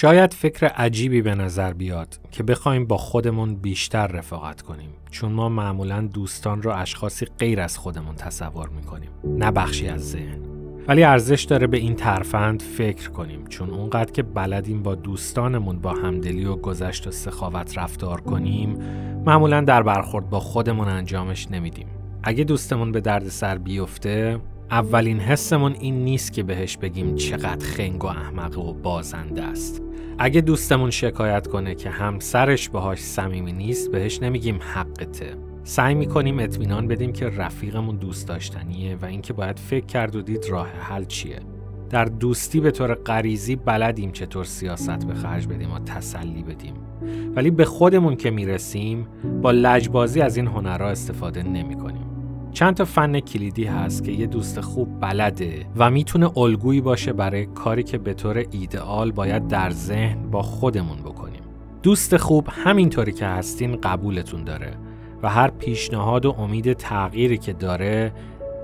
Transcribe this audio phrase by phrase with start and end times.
[0.00, 5.48] شاید فکر عجیبی به نظر بیاد که بخوایم با خودمون بیشتر رفاقت کنیم چون ما
[5.48, 10.38] معمولا دوستان رو اشخاصی غیر از خودمون تصور می‌کنیم نه بخشی از ذهن.
[10.88, 15.92] ولی ارزش داره به این ترفند فکر کنیم چون اونقدر که بلدیم با دوستانمون با
[15.92, 18.78] همدلی و گذشت و سخاوت رفتار کنیم
[19.26, 21.86] معمولا در برخورد با خودمون انجامش نمیدیم.
[22.22, 24.38] اگه دوستمون به درد سر بیفته
[24.70, 29.87] اولین حسمون این نیست که بهش بگیم چقدر خنگ و احمق و بازنده است.
[30.20, 35.36] اگه دوستمون شکایت کنه که همسرش باهاش صمیمی نیست بهش نمیگیم حقته.
[35.62, 40.46] سعی می‌کنیم اطمینان بدیم که رفیقمون دوست داشتنیه و اینکه باید فکر کرد و دید
[40.50, 41.40] راه حل چیه.
[41.90, 46.74] در دوستی به طور غریزی بلدیم چطور سیاست به خرج بدیم و تسلی بدیم.
[47.36, 49.06] ولی به خودمون که می‌رسیم
[49.42, 52.07] با لجبازی از این هنرها استفاده نمی‌کنیم.
[52.52, 57.46] چند تا فن کلیدی هست که یه دوست خوب بلده و می‌تونه الگویی باشه برای
[57.46, 61.42] کاری که به طور ایدئال باید در ذهن با خودمون بکنیم.
[61.82, 64.74] دوست خوب همینطوری که هستین قبولتون داره
[65.22, 68.12] و هر پیشنهاد و امید تغییری که داره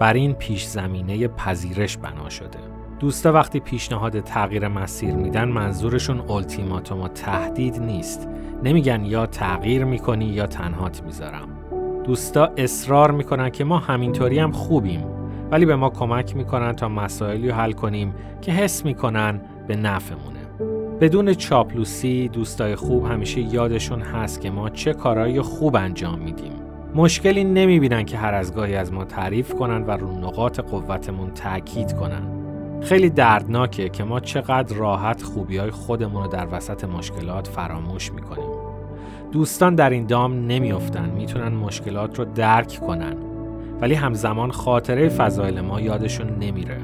[0.00, 2.58] بر این پیش زمینه پذیرش بنا شده.
[3.00, 8.28] دوستا وقتی پیشنهاد تغییر مسیر میدن منظورشون التیماتوم و تهدید نیست.
[8.64, 11.48] نمیگن یا تغییر می‌کنی یا تنهات می‌ذارم.
[12.04, 15.04] دوستا اصرار می‌کنن که ما همینطوری هم خوبیم
[15.50, 20.40] ولی به ما کمک می‌کنن تا مسائلی حل کنیم که حس می‌کنن به نفعمونه.
[21.00, 26.52] بدون چاپلوسی دوستای خوب همیشه یادشون هست که ما چه کارایی خوب انجام میدیم.
[26.94, 31.92] مشکلی نمی‌بینن که هر از گاهی از ما تعریف کنن و رو نقاط قوتمون تاکید
[31.92, 32.22] کنن.
[32.82, 38.63] خیلی دردناکه که ما چقدر راحت خوبی های خودمون رو در وسط مشکلات فراموش می‌کنیم.
[39.34, 41.10] دوستان در این دام نمیافتن.
[41.10, 43.16] می‌تونن مشکلات رو درک کنن.
[43.80, 46.78] ولی همزمان خاطره فضایل ما یادشون نمیره.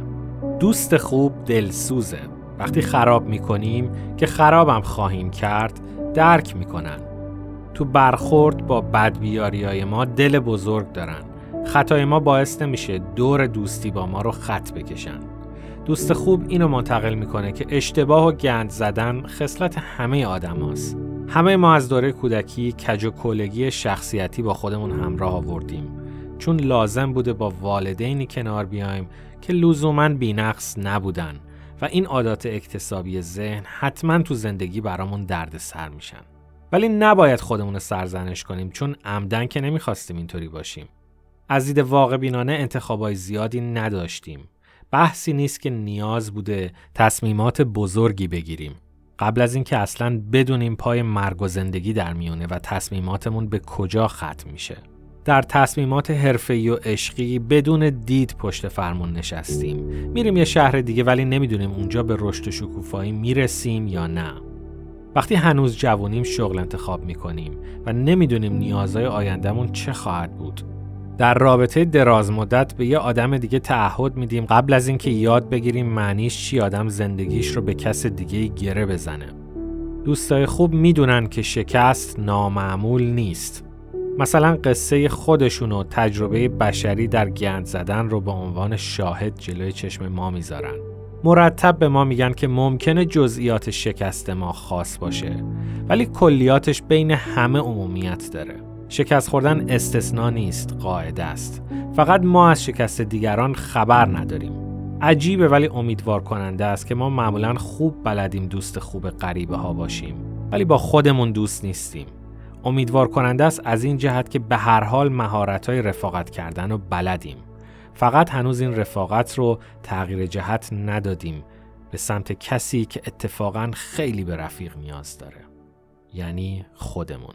[0.61, 2.19] دوست خوب دلسوزه.
[2.59, 5.81] وقتی خراب می‌کنیم که خرابم خواهیم کرد
[6.15, 6.99] درک می‌کنن.
[7.75, 11.23] تو برخورد با بدبیاری های ما دل بزرگ دارن.
[11.67, 15.21] خطای ما باعث نمیشه دور دوستی با ما رو خط بکشن.
[15.85, 20.97] دوست خوب اینو منتقل می‌کنه که اشتباه و گند زدن خصلت همه آدم هست.
[21.31, 25.91] همه ما از دوره کودکی کج و کلگی شخصیتی با خودمون همراه آوردیم.
[26.39, 29.09] چون لازم بوده با والدینی کنار بیایم
[29.41, 31.41] که لزوما بینقص نبودن
[31.83, 36.21] و این عادات اکتسابی ذهن حتما تو زندگی برامون درد سر میشن.
[36.73, 40.89] ولی نباید خودمون رو سرزنش کنیم چون عمدن که نمی‌خواستیم اینطوری باشیم.
[41.49, 44.49] از دید واقع بینانه انتخابای زیادی نداشتیم.
[44.91, 48.75] بحثی نیست که نیاز بوده تصمیمات بزرگی بگیریم.
[49.21, 54.09] قبل از اینکه اصلا بدونیم پای مرگ و زندگی در میونه و تصمیماتمون به کجا
[54.09, 54.77] ختم میشه.
[55.25, 59.77] در تصمیمات حرفه‌ای و عشقی بدون دید پشت فرمون نشستیم.
[60.15, 64.33] میریم یه شهر دیگه ولی نمی‌دونیم اونجا به رشد و شکوفایی می‌رسیم یا نه.
[65.15, 67.53] وقتی هنوز جوونیم شغل انتخاب می‌کنیم
[67.87, 70.61] و نمی‌دونیم نیازهای آیندهمون چه خواهد بود.
[71.21, 75.87] در رابطه دراز مدت به یه آدم دیگه تعهد میدیم قبل از اینکه یاد بگیریم
[75.87, 79.27] معنیش چی آدم زندگیش رو به کس دیگه گره بزنه.
[80.05, 83.65] دوستای خوب می‌دونن که شکست نامعمول نیست.
[84.19, 90.09] مثلا قصه خودشون و تجربه بشری در گند زدن رو به عنوان شاهد جلوی چشم
[90.09, 90.75] ما می‌ذارن.
[91.25, 95.45] مرتب به ما میگن که ممکنه جزئیات شکست ما خاص باشه
[95.89, 98.70] ولی کلیاتش بین همه عمومیت داره.
[98.91, 101.63] شکست خوردن استثنا نیست قاعده است.
[101.97, 104.53] فقط ما از شکست دیگران خبر نداریم.
[105.03, 110.15] عجیبه ولی امیدوار کننده است که ما معمولا خوب بلدیم دوست خوب غریبه ها باشیم.
[110.53, 112.07] ولی با خودمون دوست نیستیم.
[112.65, 116.79] امیدوار کننده است از این جهت که به هر حال مهارت های رفاقت کردن رو
[116.79, 117.37] بلدیم.
[117.95, 121.45] فقط هنوز این رفاقت رو تغییر جهت ندادیم.
[121.91, 125.41] به سمت کسی که اتفاقا خیلی به رفیق نیاز داره.
[126.15, 127.35] یعنی خودمون.